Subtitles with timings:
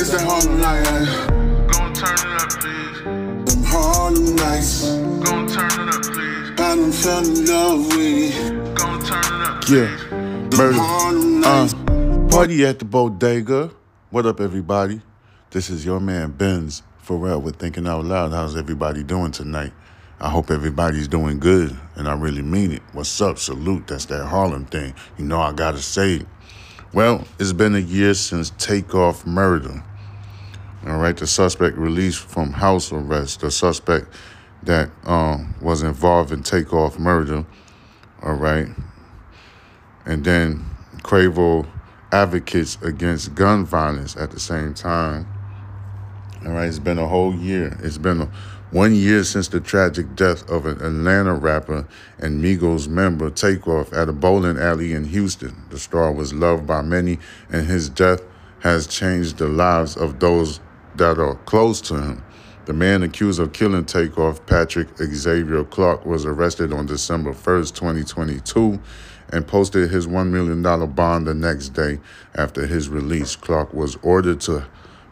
[0.00, 1.26] It's that Harlem night, eh?
[1.72, 3.52] Gon' turn it up, please.
[3.52, 4.94] Them Harlem nights.
[5.24, 6.50] Gon' turn it up, please.
[6.52, 8.74] I done fell in love with it.
[8.76, 9.74] Gon' turn it up, please.
[9.74, 10.08] Yeah.
[10.10, 10.78] Them Murder.
[10.78, 13.72] Harlem Uh, party at the bodega.
[14.10, 15.02] What up, everybody?
[15.50, 18.30] This is your man Benz Pharrell with Thinking Out Loud.
[18.30, 19.72] How's everybody doing tonight?
[20.20, 22.82] I hope everybody's doing good, and I really mean it.
[22.92, 23.40] What's up?
[23.40, 23.88] Salute.
[23.88, 24.94] That's that Harlem thing.
[25.18, 26.26] You know I gotta say it.
[26.92, 29.82] Well, it's been a year since Takeoff murder.
[30.88, 33.40] All right, the suspect released from house arrest.
[33.40, 34.06] The suspect
[34.62, 37.44] that um, was involved in Takeoff murder.
[38.22, 38.68] All right,
[40.06, 40.64] and then
[41.02, 41.66] Quavo
[42.10, 45.28] advocates against gun violence at the same time.
[46.46, 47.78] All right, it's been a whole year.
[47.82, 48.30] It's been a,
[48.70, 51.86] one year since the tragic death of an Atlanta rapper
[52.18, 55.64] and Migos member Takeoff at a bowling alley in Houston.
[55.68, 57.18] The star was loved by many,
[57.50, 58.22] and his death
[58.60, 60.60] has changed the lives of those
[60.98, 62.24] that are close to him.
[62.66, 68.78] The man accused of killing Takeoff, Patrick Xavier Clark, was arrested on December 1st, 2022,
[69.32, 71.98] and posted his $1 million bond the next day
[72.34, 73.36] after his release.
[73.36, 74.66] Clark was ordered to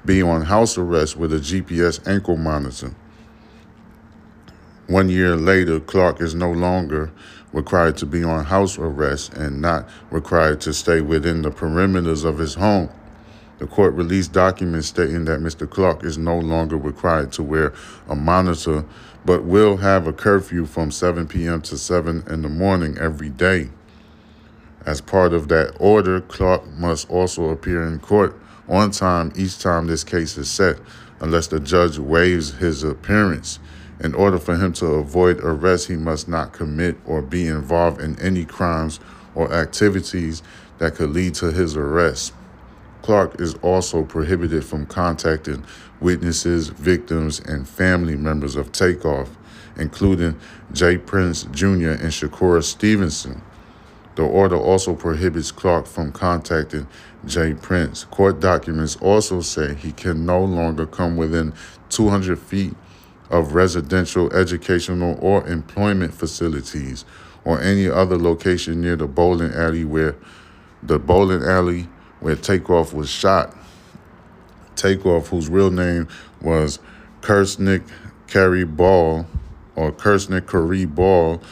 [0.05, 2.95] be on house arrest with a GPS ankle monitor.
[4.87, 7.11] One year later, Clark is no longer
[7.53, 12.39] required to be on house arrest and not required to stay within the perimeters of
[12.39, 12.91] his home.
[13.59, 15.69] The court released documents stating that Mr.
[15.69, 17.73] Clark is no longer required to wear
[18.09, 18.85] a monitor,
[19.25, 21.63] but will have a curfew from 7 p.m.
[21.63, 23.71] to 7 in the morning every day.
[24.85, 29.87] As part of that order, Clark must also appear in court on time each time
[29.87, 30.77] this case is set,
[31.21, 33.59] unless the judge waives his appearance.
[34.01, 38.21] In order for him to avoid arrest, he must not commit or be involved in
[38.21, 39.01] any crimes
[39.35, 40.43] or activities
[40.79, 42.35] that could lead to his arrest.
[43.07, 45.65] Clark is also prohibited from contacting
[46.01, 49.31] witnesses, victims, and family members of Takeoff,
[49.77, 50.37] including
[50.73, 51.91] Jay Prince Jr.
[51.91, 53.43] and Shakura Stevenson.
[54.17, 56.89] The order also prohibits Clark from contacting
[57.25, 58.03] Jay Prince.
[58.07, 61.55] Court documents also say he can no longer come within
[61.91, 62.75] 200 feet
[63.31, 67.05] of residential, educational, or employment facilities
[67.45, 70.17] or any other location near the bowling alley where
[70.83, 71.87] the bowling alley
[72.21, 73.57] where Takeoff was shot.
[74.75, 76.09] Takeoff, whose real name
[76.41, 76.79] was
[77.21, 77.83] Kirsnick
[78.27, 79.27] Kerry Ball
[79.75, 81.43] or Kirsnick Curry Ball,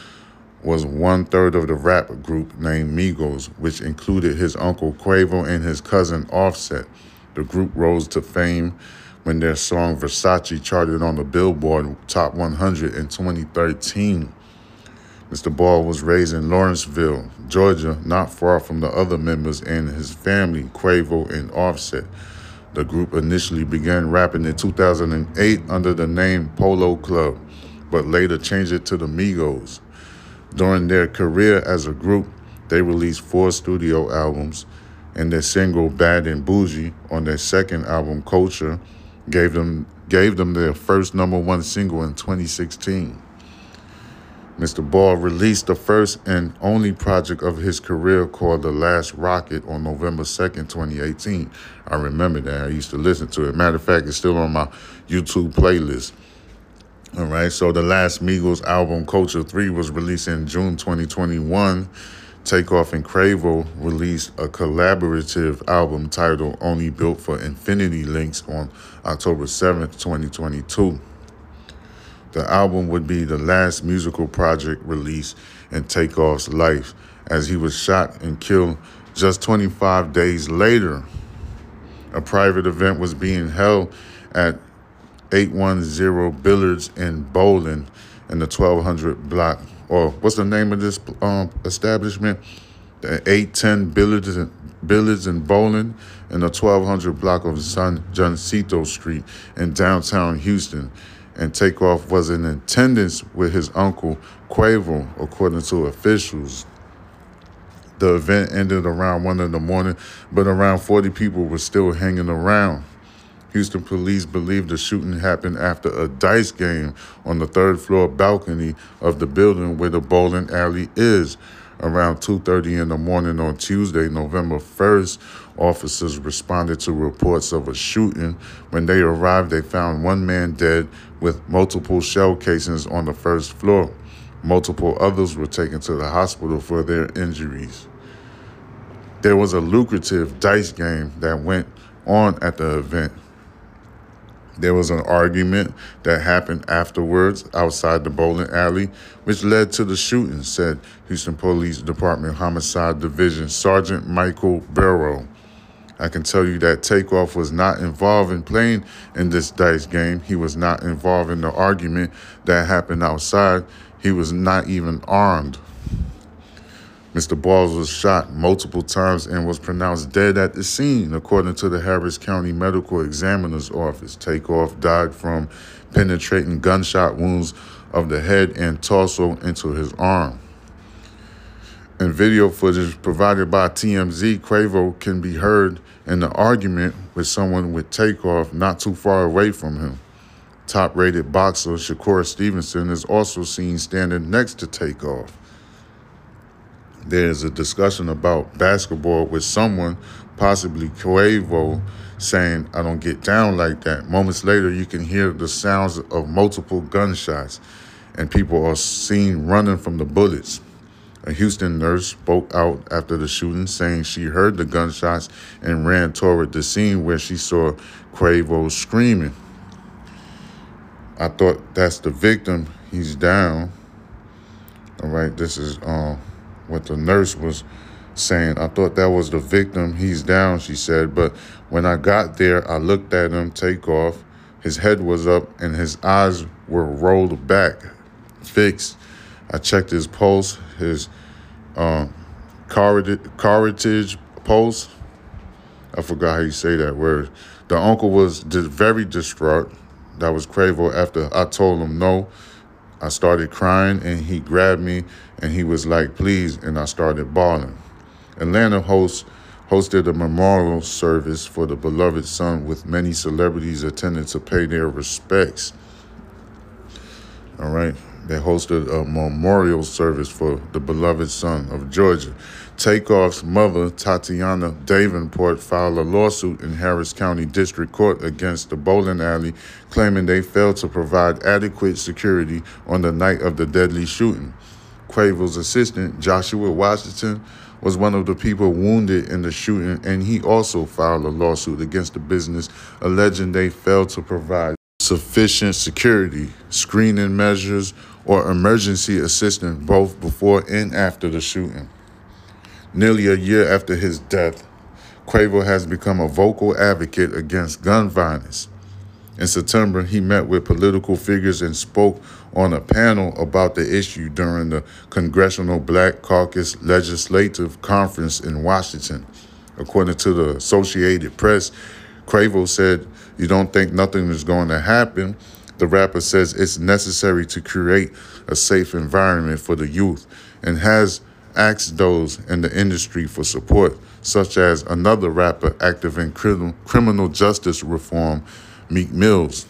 [0.62, 5.62] was one third of the rap group named Migos, which included his uncle Quavo and
[5.62, 6.86] his cousin Offset.
[7.34, 8.78] The group rose to fame
[9.24, 14.32] when their song Versace charted on the Billboard Top 100 in 2013.
[15.30, 15.54] Mr.
[15.54, 20.64] Ball was raised in Lawrenceville, Georgia, not far from the other members and his family,
[20.74, 22.04] Quavo and Offset.
[22.74, 27.38] The group initially began rapping in 2008 under the name Polo Club,
[27.90, 29.80] but later changed it to the Migos.
[30.54, 32.26] During their career as a group,
[32.68, 34.66] they released four studio albums,
[35.14, 38.80] and their single Bad and Bougie on their second album, Culture,
[39.30, 43.20] gave them gave them their first number one single in 2016.
[44.58, 44.88] Mr.
[44.88, 49.82] Ball released the first and only project of his career called The Last Rocket on
[49.82, 51.50] November 2nd, 2018.
[51.88, 52.66] I remember that.
[52.66, 53.56] I used to listen to it.
[53.56, 54.66] Matter of fact, it's still on my
[55.08, 56.12] YouTube playlist.
[57.18, 61.88] All right, so the last Migos album, Culture 3, was released in June 2021.
[62.44, 68.70] Takeoff and Quavo released a collaborative album titled Only Built for Infinity Links on
[69.04, 71.00] October 7th, 2022.
[72.34, 75.36] The album would be the last musical project released
[75.70, 76.92] in Takeoff's life
[77.28, 78.76] as he was shot and killed
[79.14, 81.04] just 25 days later.
[82.12, 83.94] A private event was being held
[84.34, 84.58] at
[85.30, 87.86] 810 Billiards in Bowling
[88.28, 89.60] in the 1200 block.
[89.88, 92.40] Or what's the name of this um, establishment?
[93.02, 94.50] The 810 Billiards and
[94.84, 95.94] Billiards and Bowling
[96.30, 99.22] in the 1200 block of San Jacinto Street
[99.56, 100.90] in downtown Houston.
[101.36, 106.64] And Takeoff was in attendance with his uncle Quavo, according to officials.
[107.98, 109.96] The event ended around 1 in the morning,
[110.30, 112.84] but around 40 people were still hanging around.
[113.52, 116.92] Houston police believe the shooting happened after a dice game
[117.24, 121.36] on the third floor balcony of the building where the bowling alley is.
[121.80, 125.18] Around 2:30 in the morning on Tuesday, November 1st,
[125.58, 128.36] officers responded to reports of a shooting.
[128.70, 130.88] When they arrived, they found one man dead
[131.20, 133.90] with multiple shell casings on the first floor.
[134.42, 137.86] Multiple others were taken to the hospital for their injuries.
[139.22, 141.66] There was a lucrative dice game that went
[142.06, 143.12] on at the event.
[144.58, 145.74] There was an argument
[146.04, 148.88] that happened afterwards outside the bowling alley,
[149.24, 150.78] which led to the shooting, said
[151.08, 155.26] Houston Police Department Homicide Division Sergeant Michael Burrow.
[155.98, 158.84] I can tell you that Takeoff was not involved in playing
[159.14, 160.20] in this dice game.
[160.20, 162.12] He was not involved in the argument
[162.44, 163.64] that happened outside.
[164.02, 165.58] He was not even armed.
[167.14, 167.40] Mr.
[167.40, 171.80] Balls was shot multiple times and was pronounced dead at the scene, according to the
[171.80, 174.16] Harris County Medical Examiner's Office.
[174.16, 175.48] Takeoff died from
[175.92, 177.54] penetrating gunshot wounds
[177.92, 180.40] of the head and torso into his arm.
[182.00, 185.78] In video footage provided by TMZ, Quavo can be heard
[186.08, 190.00] in the argument with someone with Takeoff not too far away from him.
[190.66, 195.38] Top rated boxer Shakur Stevenson is also seen standing next to Takeoff
[197.06, 199.96] there's a discussion about basketball with someone,
[200.36, 201.82] possibly Quavo,
[202.18, 204.08] saying, I don't get down like that.
[204.08, 207.60] Moments later, you can hear the sounds of multiple gunshots,
[208.16, 210.60] and people are seen running from the bullets.
[211.24, 215.28] A Houston nurse spoke out after the shooting, saying she heard the gunshots
[215.62, 217.72] and ran toward the scene where she saw
[218.14, 219.34] Quavo screaming.
[221.18, 222.66] I thought that's the victim.
[222.90, 223.72] He's down.
[225.02, 226.18] All right, this is um
[226.68, 227.64] what the nurse was
[228.14, 228.58] saying.
[228.58, 229.96] I thought that was the victim.
[229.96, 231.14] He's down, she said.
[231.14, 231.36] But
[231.70, 234.22] when I got there, I looked at him take off.
[234.60, 237.82] His head was up and his eyes were rolled back,
[238.42, 238.96] fixed.
[239.50, 241.08] I checked his pulse, his
[241.76, 242.14] um,
[242.68, 244.88] carotid pulse.
[245.96, 247.30] I forgot how you say that word.
[247.68, 249.72] The uncle was very distraught.
[250.18, 252.28] That was Quavo after I told him no.
[253.00, 255.04] I started crying and he grabbed me
[255.44, 256.56] and he was like, please.
[256.56, 257.76] And I started bawling.
[258.38, 259.26] Atlanta hosts
[259.68, 264.88] hosted a memorial service for the beloved son with many celebrities attending to pay their
[264.88, 265.74] respects.
[267.58, 267.94] All right.
[268.26, 272.34] They hosted a memorial service for the beloved son of Georgia.
[272.78, 279.20] Takeoff's mother, Tatiana Davenport, filed a lawsuit in Harris County District Court against the bowling
[279.20, 279.52] alley,
[279.90, 284.54] claiming they failed to provide adequate security on the night of the deadly shooting.
[285.14, 287.40] Quavo's assistant, Joshua Washington,
[287.80, 291.80] was one of the people wounded in the shooting, and he also filed a lawsuit
[291.80, 292.68] against the business,
[293.00, 297.94] alleging they failed to provide sufficient security, screening measures,
[298.24, 301.88] or emergency assistance both before and after the shooting.
[302.92, 304.66] Nearly a year after his death,
[305.26, 308.66] Quavo has become a vocal advocate against gun violence.
[309.36, 312.22] In September, he met with political figures and spoke
[312.54, 319.26] on a panel about the issue during the Congressional Black Caucus Legislative Conference in Washington.
[319.76, 321.72] According to the Associated Press,
[322.26, 325.36] Quavo said, You don't think nothing is going to happen?
[325.78, 328.12] The rapper says it's necessary to create
[328.46, 330.26] a safe environment for the youth
[330.62, 331.20] and has
[331.56, 337.82] asked those in the industry for support, such as another rapper active in criminal justice
[337.82, 338.44] reform,
[338.90, 339.66] Meek Mills.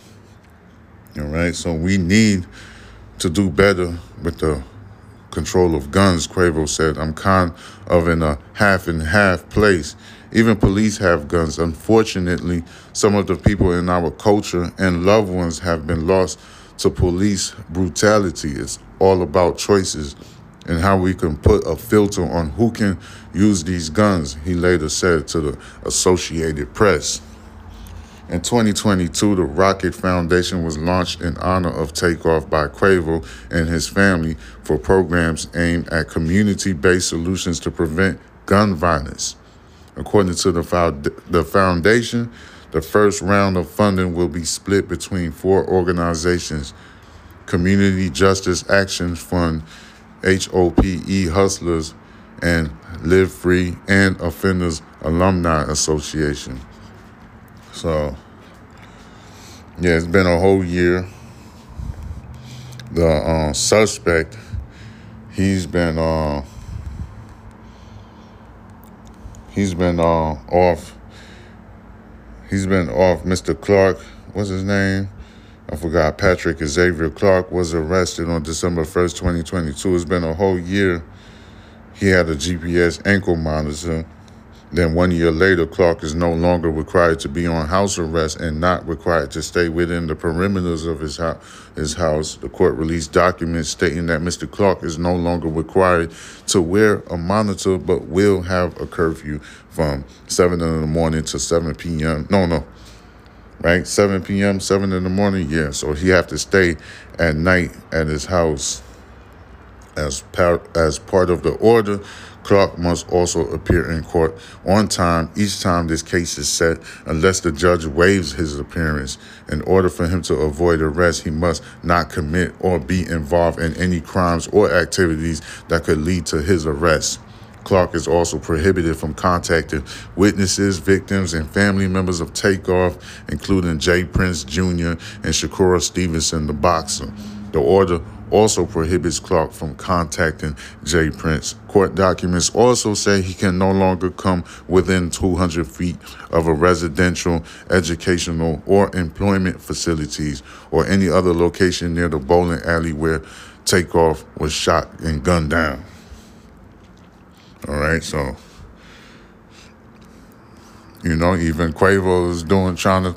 [1.16, 2.46] All right, so we need
[3.18, 4.62] to do better with the
[5.30, 6.98] control of guns, Quavo said.
[6.98, 7.52] I'm kind
[7.86, 9.96] of in a half and half place.
[10.32, 11.58] Even police have guns.
[11.58, 16.40] Unfortunately, some of the people in our culture and loved ones have been lost
[16.78, 18.52] to police brutality.
[18.52, 20.16] It's all about choices
[20.66, 22.98] and how we can put a filter on who can
[23.34, 27.20] use these guns, he later said to the Associated Press.
[28.30, 33.86] In 2022, the Rocket Foundation was launched in honor of Takeoff by Quavo and his
[33.86, 39.36] family for programs aimed at community based solutions to prevent gun violence.
[39.96, 42.32] According to the, the foundation,
[42.70, 46.72] the first round of funding will be split between four organizations
[47.44, 49.62] Community Justice Action Fund,
[50.22, 51.94] HOPE Hustlers,
[52.40, 52.70] and
[53.02, 56.58] Live Free and Offenders Alumni Association.
[57.74, 58.16] So,
[59.80, 61.08] yeah, it's been a whole year.
[62.92, 64.38] The uh, suspect,
[65.32, 66.44] he's been uh,
[69.50, 70.04] he's been uh,
[70.52, 70.96] off.
[72.48, 73.24] He's been off.
[73.24, 73.60] Mr.
[73.60, 73.98] Clark,
[74.34, 75.08] what's his name?
[75.68, 76.16] I forgot.
[76.16, 79.96] Patrick Xavier Clark was arrested on December 1st, 2022.
[79.96, 81.02] It's been a whole year.
[81.94, 84.06] He had a GPS ankle monitor
[84.76, 88.60] then one year later, Clark is no longer required to be on house arrest and
[88.60, 91.38] not required to stay within the perimeters of his, ho-
[91.76, 92.36] his house.
[92.36, 94.50] The court released documents stating that Mr.
[94.50, 96.12] Clark is no longer required
[96.48, 99.40] to wear a monitor but will have a curfew
[99.70, 102.26] from 7 in the morning to 7 p.m.
[102.30, 102.64] No, no.
[103.62, 103.86] right?
[103.86, 105.70] 7 p.m., 7 in the morning, yeah.
[105.72, 106.76] So he have to stay
[107.18, 108.82] at night at his house.
[109.96, 112.00] As par- as part of the order,
[112.44, 114.36] Clark must also appear in court
[114.66, 119.18] on time each time this case is set, unless the judge waives his appearance.
[119.50, 123.74] In order for him to avoid arrest, he must not commit or be involved in
[123.74, 127.18] any crimes or activities that could lead to his arrest.
[127.64, 129.82] Clark is also prohibited from contacting
[130.16, 134.60] witnesses, victims, and family members of Takeoff, including Jay Prince Jr.
[134.90, 137.10] and Shakura Stevenson, the boxer.
[137.52, 138.00] The order
[138.34, 141.54] also prohibits Clark from contacting Jay Prince.
[141.68, 145.96] Court documents also say he can no longer come within 200 feet
[146.30, 152.92] of a residential, educational, or employment facilities or any other location near the bowling alley
[152.92, 153.22] where
[153.66, 155.84] Takeoff was shot and gunned down.
[157.68, 158.36] All right, so
[161.04, 163.14] you know, even Quavo is doing trying to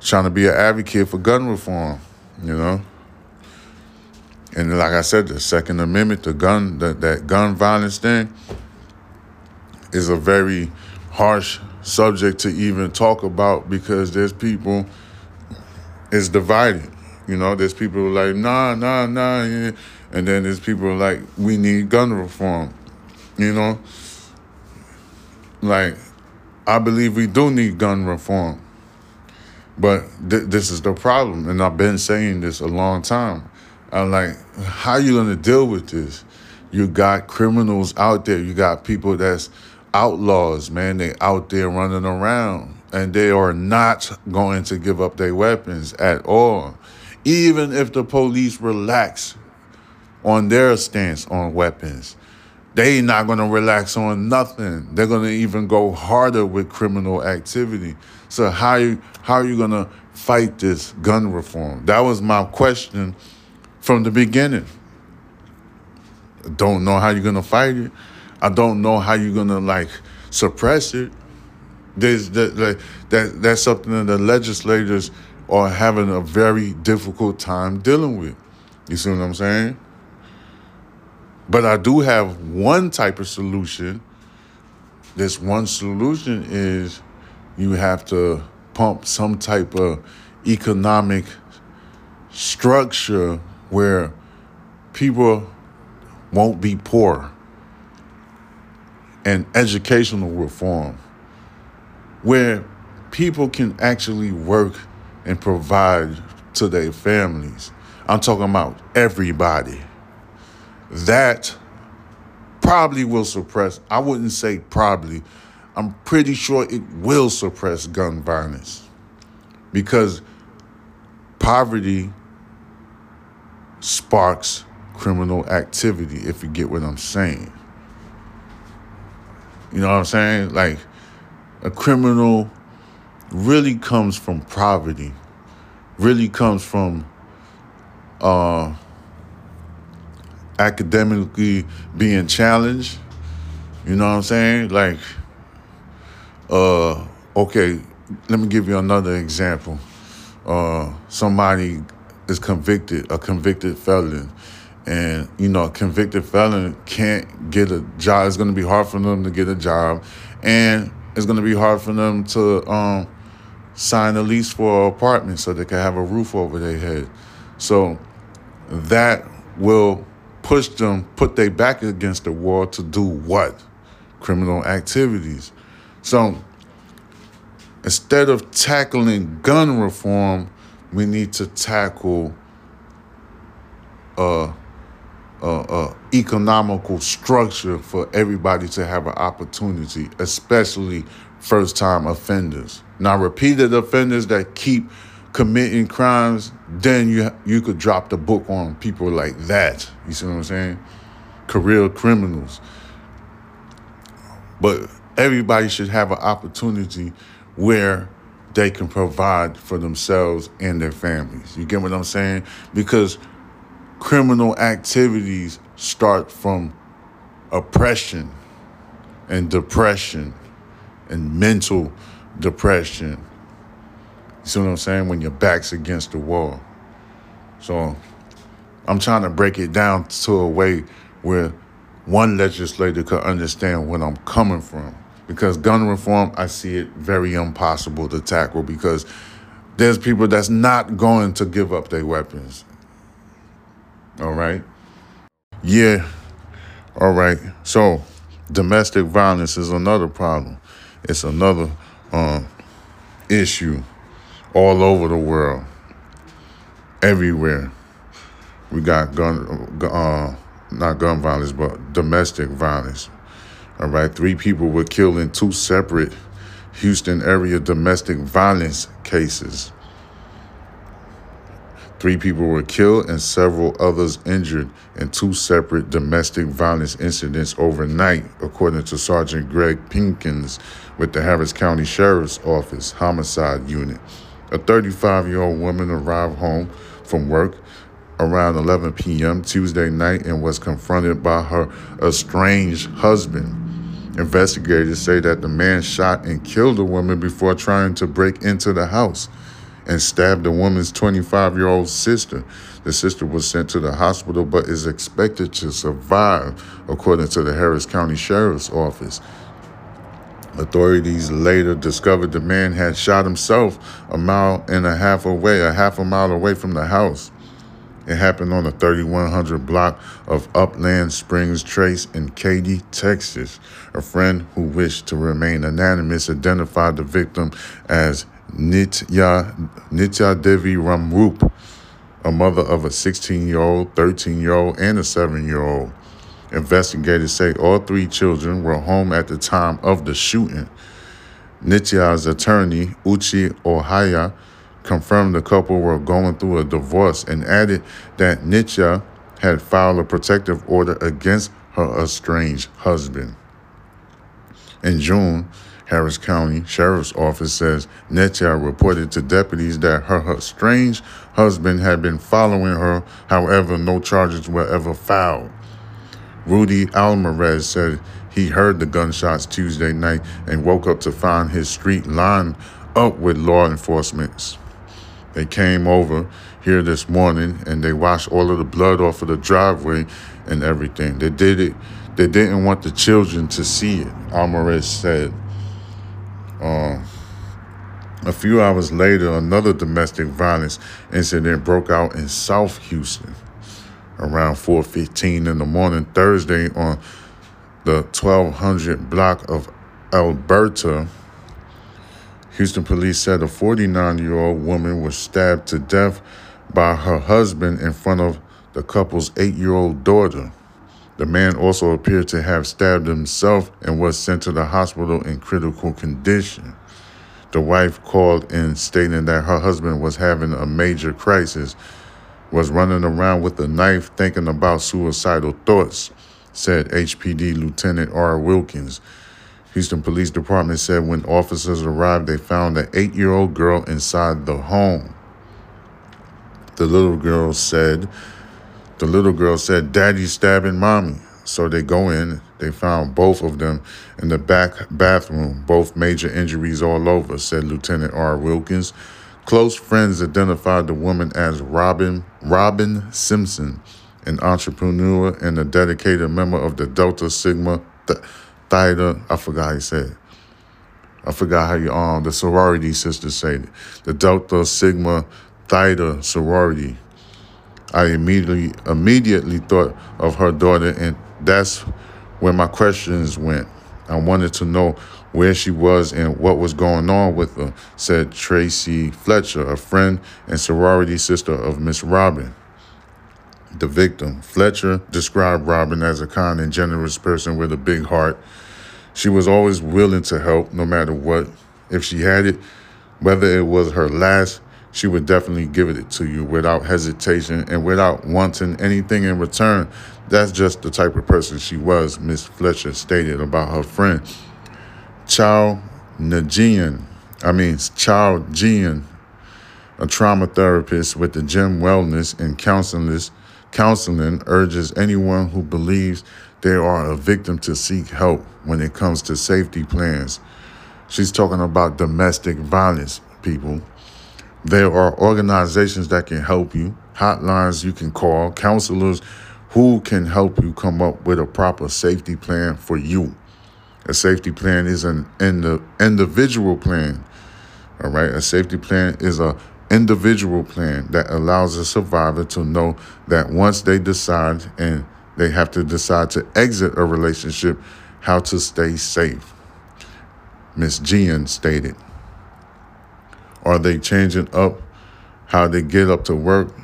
[0.00, 2.00] trying to be an advocate for gun reform.
[2.42, 2.82] You know,
[4.56, 8.32] and like I said, the Second Amendment, the gun, the, that gun violence thing,
[9.92, 10.72] is a very
[11.10, 14.86] harsh subject to even talk about because there's people
[16.10, 16.90] it's divided.
[17.28, 19.72] You know, there's people like nah, nah, nah, yeah.
[20.12, 22.72] and then there's people like we need gun reform.
[23.36, 23.78] You know,
[25.60, 25.96] like
[26.66, 28.62] I believe we do need gun reform,
[29.76, 33.50] but th- this is the problem, and I've been saying this a long time.
[33.96, 36.24] I'm like, how are you gonna deal with this?
[36.70, 38.38] You got criminals out there.
[38.38, 39.48] You got people that's
[39.94, 40.98] outlaws, man.
[40.98, 45.94] They out there running around, and they are not going to give up their weapons
[45.94, 46.76] at all,
[47.24, 49.36] even if the police relax
[50.24, 52.16] on their stance on weapons
[52.76, 54.94] they not going to relax on nothing.
[54.94, 57.96] They're going to even go harder with criminal activity.
[58.28, 61.86] So how you, how are you going to fight this gun reform?
[61.86, 63.16] That was my question
[63.86, 64.66] from the beginning.
[66.44, 67.92] I don't know how you're to fight it.
[68.42, 69.88] I don't know how you're to like
[70.30, 71.12] suppress it.
[71.96, 75.12] There's that, that, that that's something that the legislators
[75.48, 78.34] are having a very difficult time dealing with.
[78.88, 79.78] You see what I'm saying?
[81.48, 84.02] But I do have one type of solution.
[85.14, 87.00] This one solution is
[87.56, 88.42] you have to
[88.74, 90.04] pump some type of
[90.44, 91.24] economic
[92.32, 94.12] structure where
[94.92, 95.50] people
[96.32, 97.30] won't be poor.
[99.24, 100.98] And educational reform
[102.22, 102.64] where
[103.10, 104.74] people can actually work
[105.24, 106.16] and provide
[106.54, 107.72] to their families.
[108.08, 109.80] I'm talking about everybody.
[110.90, 111.56] That
[112.60, 115.22] probably will suppress, I wouldn't say probably,
[115.76, 118.88] I'm pretty sure it will suppress gun violence.
[119.72, 120.22] Because
[121.38, 122.12] poverty
[123.80, 124.64] sparks
[124.94, 127.52] criminal activity, if you get what I'm saying.
[129.72, 130.54] You know what I'm saying?
[130.54, 130.78] Like,
[131.62, 132.50] a criminal
[133.30, 135.12] really comes from poverty,
[135.98, 137.04] really comes from
[138.20, 138.74] uh,
[140.58, 141.66] academically
[141.96, 142.98] being challenged.
[143.86, 144.68] You know what I'm saying?
[144.70, 144.98] Like,
[146.48, 147.06] uh,
[147.36, 147.80] okay,
[148.28, 149.78] let me give you another example.
[150.44, 151.82] Uh, somebody
[152.28, 154.32] is convicted, a convicted felon,
[154.86, 158.26] and you know, a convicted felon can't get a job.
[158.26, 160.04] It's going to be hard for them to get a job,
[160.42, 163.08] and it's going to be hard for them to um,
[163.74, 167.08] sign a lease for an apartment so they can have a roof over their head.
[167.58, 167.98] So
[168.68, 169.24] that
[169.56, 170.04] will
[170.42, 173.62] push them, put their back against the wall to do what?
[174.20, 175.52] Criminal activities.
[176.02, 176.36] So
[177.82, 180.50] instead of tackling gun reform,
[180.92, 182.34] we need to tackle
[184.16, 184.52] a,
[185.42, 191.04] a, a economical structure for everybody to have an opportunity, especially
[191.40, 192.82] first time offenders.
[192.98, 194.88] Now, repeated offenders that keep
[195.32, 199.90] committing crimes, then you you could drop the book on people like that.
[200.06, 200.78] You see what I'm saying?
[201.46, 202.60] Career criminals.
[204.60, 204.88] But
[205.18, 207.12] everybody should have an opportunity
[207.56, 208.08] where
[208.56, 211.56] they can provide for themselves and their families.
[211.56, 212.44] You get what I'm saying?
[212.74, 213.18] Because
[214.00, 216.76] criminal activities start from
[217.52, 218.30] oppression
[219.28, 220.34] and depression
[221.08, 221.92] and mental
[222.40, 223.24] depression
[224.46, 225.08] you see what I'm saying?
[225.08, 226.60] When your back's against the wall.
[227.58, 227.96] So
[228.86, 230.84] I'm trying to break it down to a way
[231.22, 231.52] where
[232.04, 234.94] one legislator could understand where I'm coming from.
[235.26, 239.06] Because gun reform, I see it very impossible to tackle because
[239.76, 242.64] there's people that's not going to give up their weapons.
[244.20, 244.62] All right?
[245.62, 246.08] Yeah.
[246.98, 247.38] All right.
[247.64, 248.02] So,
[248.50, 250.58] domestic violence is another problem.
[251.04, 251.70] It's another
[252.12, 252.46] um,
[253.28, 253.82] issue
[254.54, 255.64] all over the world,
[257.02, 257.70] everywhere.
[258.70, 260.34] We got gun, uh,
[260.72, 263.10] not gun violence, but domestic violence.
[263.78, 266.12] All right, three people were killed in two separate
[266.80, 269.72] Houston area domestic violence cases.
[271.98, 278.24] Three people were killed and several others injured in two separate domestic violence incidents overnight,
[278.42, 280.58] according to Sergeant Greg Pinkins
[280.98, 283.98] with the Harris County Sheriff's Office Homicide Unit.
[284.52, 286.70] A 35 year old woman arrived home
[287.02, 287.56] from work
[288.20, 289.42] around 11 p.m.
[289.42, 291.70] Tuesday night and was confronted by her
[292.02, 293.65] estranged husband.
[294.18, 298.72] Investigators say that the man shot and killed the woman before trying to break into
[298.72, 299.28] the house
[299.86, 302.42] and stabbed the woman's 25 year old sister.
[302.84, 307.52] The sister was sent to the hospital but is expected to survive, according to the
[307.52, 309.20] Harris County Sheriff's Office.
[310.54, 313.78] Authorities later discovered the man had shot himself
[314.10, 317.30] a mile and a half away, a half a mile away from the house.
[318.06, 323.58] It happened on the 3100 block of Upland Springs Trace in Katy, Texas.
[323.94, 327.50] A friend who wished to remain anonymous identified the victim
[327.88, 331.52] as Nitya, Nitya Devi Ramrup,
[332.24, 335.92] a mother of a 16 year old, 13 year old, and a 7 year old.
[336.52, 340.68] Investigators say all three children were home at the time of the shooting.
[341.64, 344.32] Nitya's attorney, Uchi Ohaya,
[344.86, 347.82] confirmed the couple were going through a divorce and added
[348.16, 349.02] that Nitya
[349.40, 353.36] had filed a protective order against her estranged husband.
[354.82, 355.48] In June,
[355.86, 362.18] Harris County Sheriff's Office says Nitya reported to deputies that her estranged husband had been
[362.18, 363.04] following her.
[363.28, 365.50] However, no charges were ever filed.
[366.44, 371.68] Rudy Almarez said he heard the gunshots Tuesday night and woke up to find his
[371.68, 372.56] street lined
[372.94, 374.58] up with law enforcement.
[375.36, 376.26] They came over
[376.62, 380.06] here this morning and they washed all of the blood off of the driveway
[380.46, 381.18] and everything.
[381.18, 381.74] They did it.
[382.16, 385.34] They didn't want the children to see it, Almarez said.
[386.58, 387.04] Uh,
[388.24, 390.78] a few hours later, another domestic violence
[391.12, 393.34] incident broke out in South Houston
[394.18, 396.98] around 4:15 in the morning Thursday on
[397.84, 399.68] the 1200 block of
[400.14, 401.08] Alberta.
[402.56, 406.22] Houston police said a 49-year-old woman was stabbed to death
[406.72, 408.40] by her husband in front of
[408.72, 410.50] the couple's 8-year-old daughter.
[411.18, 415.38] The man also appeared to have stabbed himself and was sent to the hospital in
[415.38, 416.74] critical condition.
[417.52, 421.76] The wife called in stating that her husband was having a major crisis
[422.50, 426.10] was running around with a knife thinking about suicidal thoughts,
[426.54, 428.38] said HPD Lieutenant R.
[428.38, 429.02] Wilkins.
[429.76, 434.46] Houston Police Department said when officers arrived, they found an eight year old girl inside
[434.46, 435.14] the home.
[436.76, 438.08] The little girl said,
[438.96, 441.16] the little girl said, Daddy's stabbing mommy.
[441.44, 443.82] So they go in, they found both of them
[444.18, 448.38] in the back bathroom, both major injuries all over, said Lieutenant R.
[448.38, 448.94] Wilkins.
[449.44, 453.82] Close friends identified the woman as Robin Robin Simpson,
[454.24, 457.82] an entrepreneur and a dedicated member of the Delta Sigma
[458.70, 459.20] Theta.
[459.28, 460.16] I forgot how you said.
[461.24, 463.68] I forgot how you um the sorority sisters say it.
[464.04, 465.24] The Delta Sigma
[465.68, 466.96] Theta sorority.
[467.92, 471.80] I immediately immediately thought of her daughter, and that's
[472.40, 473.68] where my questions went.
[474.08, 474.92] I wanted to know
[475.32, 480.20] where she was and what was going on with her, said Tracy Fletcher, a friend
[480.46, 482.54] and sorority sister of Miss Robin.
[483.78, 488.38] The victim, Fletcher, described Robin as a kind and generous person with a big heart.
[489.12, 491.48] She was always willing to help, no matter what.
[491.90, 492.56] If she had it,
[493.20, 494.60] whether it was her last,
[494.92, 499.88] she would definitely give it to you without hesitation and without wanting anything in return.
[500.28, 504.22] That's just the type of person she was, Miss Fletcher stated about her friend.
[505.26, 505.82] Chow
[506.18, 507.02] Najian,
[507.42, 509.02] I mean Chow Jian,
[509.98, 513.20] a trauma therapist with the Gym Wellness and Counseling,
[513.76, 516.24] counseling urges anyone who believes
[516.62, 520.40] they are a victim to seek help when it comes to safety plans.
[521.08, 523.82] She's talking about domestic violence, people.
[524.64, 529.20] There are organizations that can help you, hotlines you can call, counselors
[529.68, 533.36] who can help you come up with a proper safety plan for you.
[534.06, 537.22] A safety plan is an individual plan.
[538.02, 538.30] All right.
[538.30, 539.54] A safety plan is a
[539.90, 542.96] individual plan that allows a survivor to know
[543.28, 545.04] that once they decide and
[545.36, 547.78] they have to decide to exit a relationship,
[548.20, 549.52] how to stay safe.
[550.74, 551.96] Miss Gian stated.
[553.64, 554.80] Are they changing up
[555.46, 556.74] how they get up to work?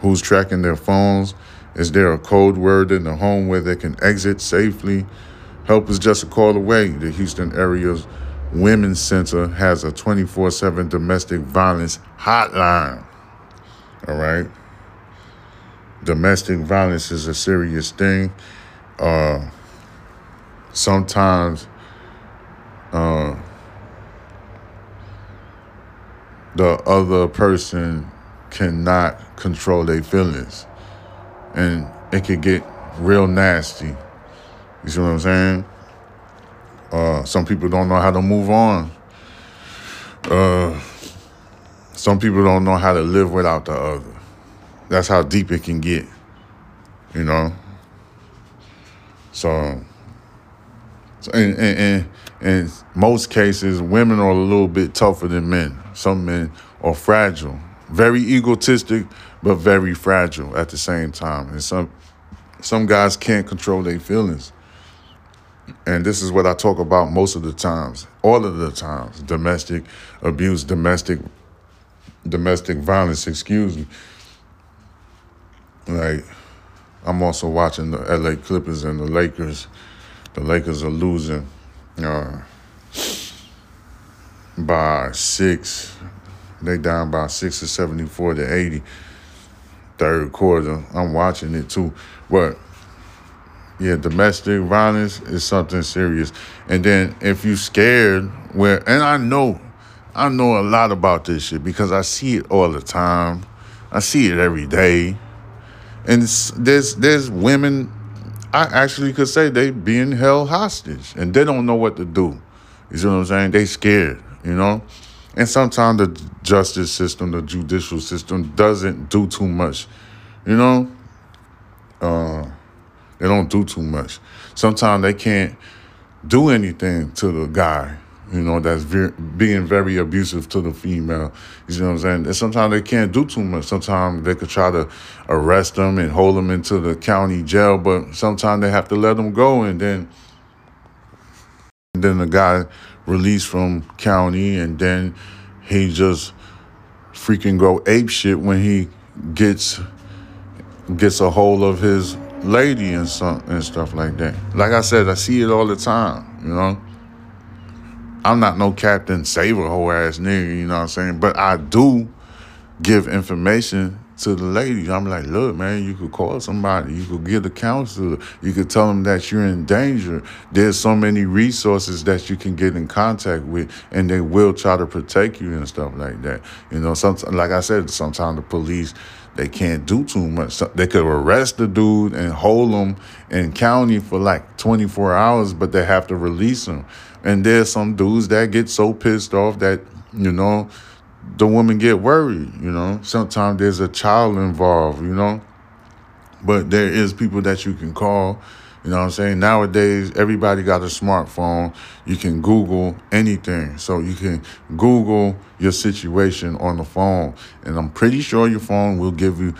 [0.00, 1.34] Who's tracking their phones?
[1.74, 5.06] Is there a code word in the home where they can exit safely?
[5.64, 6.88] Help is just a call away.
[6.88, 8.06] The Houston area's
[8.52, 13.04] Women's Center has a 24 7 domestic violence hotline.
[14.06, 14.46] All right.
[16.04, 18.32] Domestic violence is a serious thing.
[18.98, 19.50] Uh,
[20.72, 21.66] sometimes
[22.92, 23.36] uh,
[26.56, 28.10] the other person
[28.50, 30.66] cannot control their feelings.
[31.54, 32.64] And it could get
[32.98, 33.94] real nasty.
[34.84, 35.64] You see what I'm saying?
[36.90, 38.90] Uh, some people don't know how to move on.
[40.24, 40.78] Uh,
[41.92, 44.16] some people don't know how to live without the other.
[44.88, 46.06] That's how deep it can get,
[47.14, 47.52] you know.
[49.32, 49.80] So,
[51.20, 55.78] so in, in, in, in most cases, women are a little bit tougher than men.
[55.92, 57.58] Some men are fragile,
[57.90, 59.06] very egotistic,
[59.42, 61.50] but very fragile at the same time.
[61.50, 61.90] And some
[62.60, 64.52] some guys can't control their feelings
[65.86, 69.22] and this is what I talk about most of the times, all of the times,
[69.22, 69.84] domestic
[70.22, 71.18] abuse, domestic
[72.28, 73.86] domestic violence, excuse me.
[75.86, 76.24] Like
[77.04, 79.66] I'm also watching the LA Clippers and the Lakers.
[80.34, 81.46] The Lakers are losing
[81.98, 82.42] uh,
[84.58, 85.96] by six.
[86.60, 88.82] They down by six to 74 to 80.
[89.96, 90.84] Third quarter.
[90.94, 91.92] I'm watching it too.
[92.28, 92.58] But
[93.80, 96.32] yeah, domestic violence is something serious.
[96.68, 99.60] And then if you scared, where and I know,
[100.14, 103.46] I know a lot about this shit because I see it all the time.
[103.92, 105.16] I see it every day.
[106.06, 107.92] And there's there's women,
[108.52, 112.40] I actually could say they being held hostage and they don't know what to do.
[112.90, 113.50] You see what I'm saying?
[113.52, 114.82] They scared, you know?
[115.36, 119.86] And sometimes the justice system, the judicial system doesn't do too much,
[120.44, 120.90] you know?
[122.00, 122.46] Uh,
[123.18, 124.18] they don't do too much.
[124.54, 125.56] Sometimes they can't
[126.26, 127.96] do anything to the guy,
[128.32, 131.32] you know, that's being very abusive to the female.
[131.68, 132.26] You know what I'm saying?
[132.26, 133.64] And sometimes they can't do too much.
[133.64, 134.88] Sometimes they could try to
[135.28, 139.16] arrest them and hold them into the county jail, but sometimes they have to let
[139.16, 140.08] them go and then
[141.94, 142.64] and then the guy
[143.06, 145.14] released from county and then
[145.62, 146.32] he just
[147.12, 148.88] freaking go ape shit when he
[149.34, 149.80] gets
[150.96, 154.34] gets a hold of his lady and some and stuff like that.
[154.54, 156.80] Like I said, I see it all the time, you know.
[158.24, 161.20] I'm not no Captain Saver whole ass nigga, you know what I'm saying?
[161.20, 162.12] But I do
[162.82, 164.88] give information to the ladies.
[164.88, 168.68] I'm like, look, man, you could call somebody, you could get a counselor, you could
[168.68, 170.22] tell them that you're in danger.
[170.52, 174.76] There's so many resources that you can get in contact with, and they will try
[174.76, 176.42] to protect you and stuff like that.
[176.70, 178.92] You know, sometimes, like I said, sometimes the police
[179.38, 180.58] they can't do too much.
[180.74, 182.96] They could arrest the dude and hold him
[183.30, 186.84] in county for like 24 hours, but they have to release him.
[187.22, 189.80] And there's some dudes that get so pissed off that,
[190.12, 190.68] you know,
[191.36, 192.98] the woman get worried, you know.
[193.04, 195.40] Sometimes there's a child involved, you know.
[196.42, 198.42] But there is people that you can call
[198.88, 199.38] you know what I'm saying?
[199.38, 201.74] Nowadays, everybody got a smartphone.
[202.06, 203.76] You can Google anything.
[203.76, 204.42] So you can
[204.78, 207.34] Google your situation on the phone.
[207.64, 209.54] And I'm pretty sure your phone will give you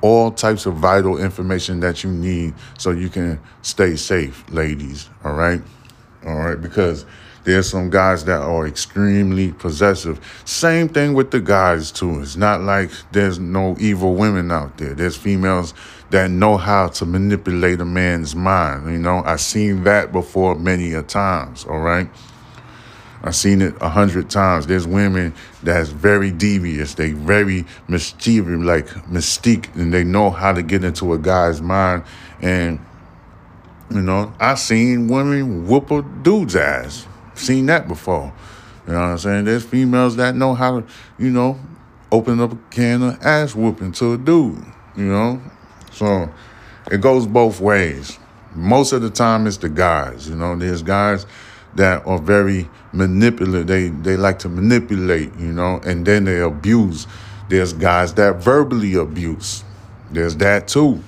[0.00, 5.08] all types of vital information that you need so you can stay safe, ladies.
[5.22, 5.62] All right?
[6.26, 6.60] All right?
[6.60, 7.06] Because
[7.44, 10.20] there's some guys that are extremely possessive.
[10.44, 12.20] Same thing with the guys, too.
[12.20, 14.94] It's not like there's no evil women out there.
[14.94, 15.72] There's females
[16.12, 18.90] that know how to manipulate a man's mind.
[18.90, 22.08] You know, I've seen that before many a times, all right?
[23.24, 24.66] I've seen it a hundred times.
[24.66, 26.94] There's women that's very devious.
[26.94, 32.04] They very mischievous, like mystique, and they know how to get into a guy's mind.
[32.40, 32.80] And,
[33.90, 38.32] you know, I've seen women whoop a dude's ass seen that before.
[38.86, 39.44] You know what I'm saying?
[39.44, 40.86] There's females that know how to,
[41.18, 41.58] you know,
[42.10, 44.64] open up a can of ass whooping to a dude,
[44.96, 45.40] you know?
[45.92, 46.30] So
[46.90, 48.18] it goes both ways.
[48.54, 51.26] Most of the time it's the guys, you know, there's guys
[51.74, 53.66] that are very manipulative.
[53.66, 57.06] They they like to manipulate, you know, and then they abuse.
[57.48, 59.64] There's guys that verbally abuse.
[60.10, 61.02] There's that too.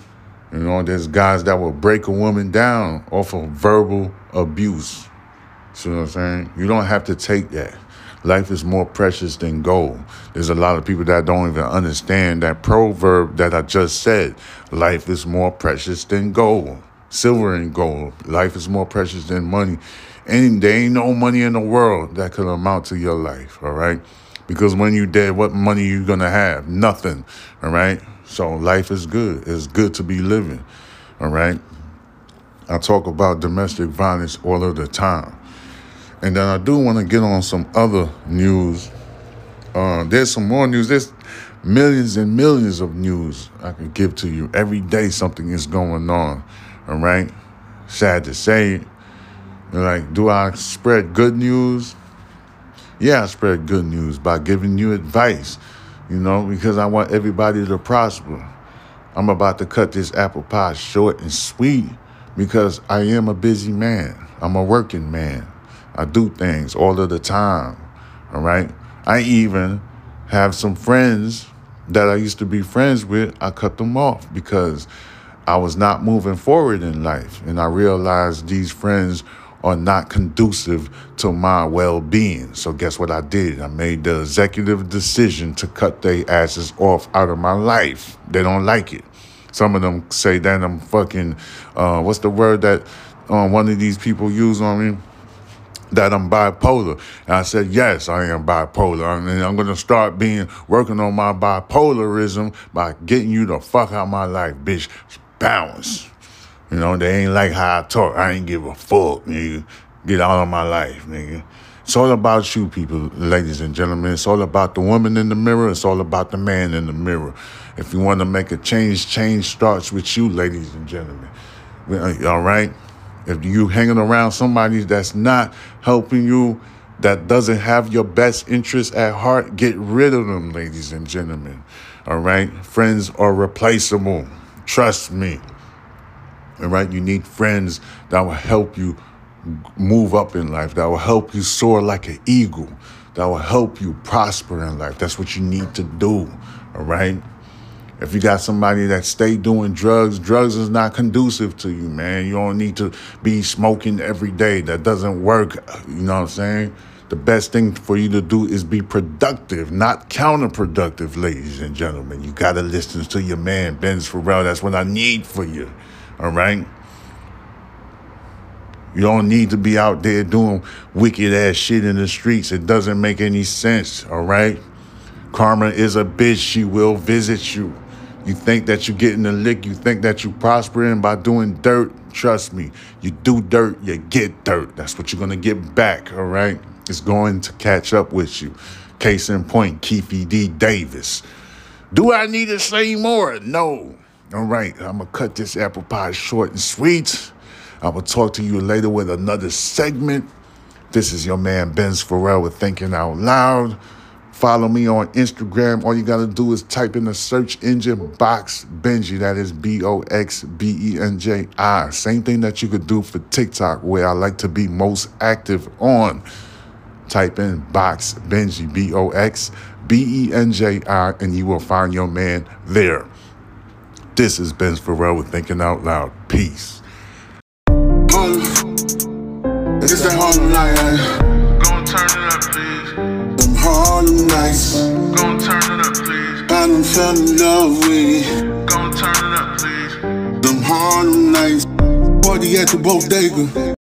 [0.53, 5.09] You know, there's guys that will break a woman down off of verbal abuse.
[5.73, 6.53] See what I'm saying?
[6.57, 7.77] You don't have to take that.
[8.23, 10.01] Life is more precious than gold.
[10.33, 14.35] There's a lot of people that don't even understand that proverb that I just said.
[14.75, 16.83] Life is more precious than gold.
[17.09, 18.13] Silver and gold.
[18.27, 19.79] Life is more precious than money.
[20.27, 23.71] And there ain't no money in the world that could amount to your life, all
[23.71, 24.01] right?
[24.49, 26.67] Because when you dead, what money you gonna have?
[26.67, 27.25] Nothing.
[27.63, 28.01] All right.
[28.25, 29.47] So life is good.
[29.47, 30.65] It's good to be living.
[31.21, 31.61] All right.
[32.69, 35.39] I talk about domestic violence all of the time.
[36.21, 38.91] And then I do want to get on some other news.
[39.73, 40.89] Uh, there's some more news.
[40.89, 41.13] There's
[41.65, 44.51] millions and millions of news I can give to you.
[44.55, 46.45] Every day something is going on.
[46.89, 47.31] All right.
[47.87, 48.81] Sad to say.
[49.73, 51.97] Like, do I spread good news?
[53.01, 55.59] Yeah, I spread good news by giving you advice,
[56.09, 58.49] you know, because I want everybody to prosper.
[59.17, 61.87] I'm about to cut this apple pie short and sweet
[62.37, 64.17] because I am a busy man.
[64.41, 65.47] I'm a working man.
[65.95, 67.77] I do things all of the time.
[68.33, 68.71] All right.
[69.07, 69.81] I even
[70.29, 71.47] have some friends
[71.89, 73.35] that I used to be friends with.
[73.41, 74.89] I cut them off because
[75.47, 77.45] I was not moving forward in life.
[77.47, 79.25] And I realized these friends
[79.63, 82.55] are not conducive to my well being.
[82.55, 83.61] So, guess what I did?
[83.61, 88.19] I made the executive decision to cut their asses off out of my life.
[88.29, 89.05] They don't like it.
[89.53, 91.37] Some of them say that I'm fucking,
[91.77, 92.83] uh, what's the word that
[93.31, 94.99] uh, one of these people use on me?
[95.93, 97.01] That I'm bipolar.
[97.27, 99.19] And I said, yes, I am bipolar.
[99.19, 103.93] And I'm going to start being, working on my bipolarism by getting you the fuck
[103.93, 104.89] out of my life, bitch.
[105.39, 106.09] Balance.
[106.71, 108.17] You know, they ain't like how I talk.
[108.17, 109.67] I ain't give a fuck, nigga.
[110.07, 111.45] Get out of my life, nigga.
[111.83, 114.15] It's all about you, people, ladies and gentlemen.
[114.15, 115.71] It's all about the woman in the mirror.
[115.71, 117.35] It's all about the man in the mirror.
[117.77, 121.29] If you want to make a change, change starts with you, ladies and gentlemen.
[122.27, 122.73] All right?
[123.27, 126.61] If you hanging around somebody that's not helping you,
[127.01, 131.63] that doesn't have your best interest at heart, get rid of them, ladies and gentlemen.
[132.07, 132.51] All right?
[132.65, 134.27] Friends are replaceable.
[134.67, 135.41] Trust me.
[136.61, 138.97] All right, you need friends that will help you
[139.77, 142.69] move up in life, that will help you soar like an eagle,
[143.15, 144.99] that will help you prosper in life.
[144.99, 146.31] That's what you need to do.
[146.75, 147.21] All right.
[148.01, 152.27] If you got somebody that stay doing drugs, drugs is not conducive to you, man.
[152.27, 154.61] You don't need to be smoking every day.
[154.63, 155.55] That doesn't work.
[155.89, 156.77] You know what I'm saying?
[157.11, 162.25] The best thing for you to do is be productive, not counterproductive, ladies and gentlemen.
[162.25, 164.43] You got to listen to your man, Benz Pharrell.
[164.43, 165.71] That's what I need for you.
[166.19, 166.67] All right?
[168.95, 172.53] You don't need to be out there doing wicked ass shit in the streets.
[172.53, 174.05] It doesn't make any sense.
[174.07, 174.59] All right?
[175.33, 176.39] Karma is a bitch.
[176.39, 177.75] She will visit you.
[178.27, 179.67] You think that you're getting a lick.
[179.67, 181.93] You think that you're prospering by doing dirt.
[182.13, 182.71] Trust me.
[183.03, 184.77] You do dirt, you get dirt.
[184.77, 186.13] That's what you're to get back.
[186.13, 186.61] All right?
[186.89, 188.55] It's going to catch up with you.
[188.99, 190.49] Case in point, Keffe D.
[190.49, 191.23] Davis.
[191.93, 193.39] Do I need to say more?
[193.41, 193.95] No.
[194.33, 197.31] All right, I'm gonna cut this apple pie short and sweet.
[197.83, 200.29] I will talk to you later with another segment.
[200.93, 203.79] This is your man Benz Pharrell with Thinking Out Loud.
[204.35, 205.85] Follow me on Instagram.
[205.85, 209.17] All you gotta do is type in the search engine box Benji.
[209.21, 211.91] That is B O X B E N J I.
[211.91, 215.69] Same thing that you could do for TikTok, where I like to be most active
[215.81, 216.21] on.
[217.09, 219.53] Type in box Benji B O X
[219.87, 223.07] B E N J I, and you will find your man there.
[224.17, 226.11] This is Ben Pharrell with Thinking Out Loud.
[226.29, 226.83] Peace.
[229.81, 231.24] It's.
[234.27, 234.75] Nights.
[235.17, 236.43] Gon' turn it up, please.
[236.43, 238.67] I done fell in love with it.
[238.67, 239.95] Gon' turn it up, please.
[240.43, 241.67] Them Harlem nights.
[242.27, 243.75] Party at the bodega.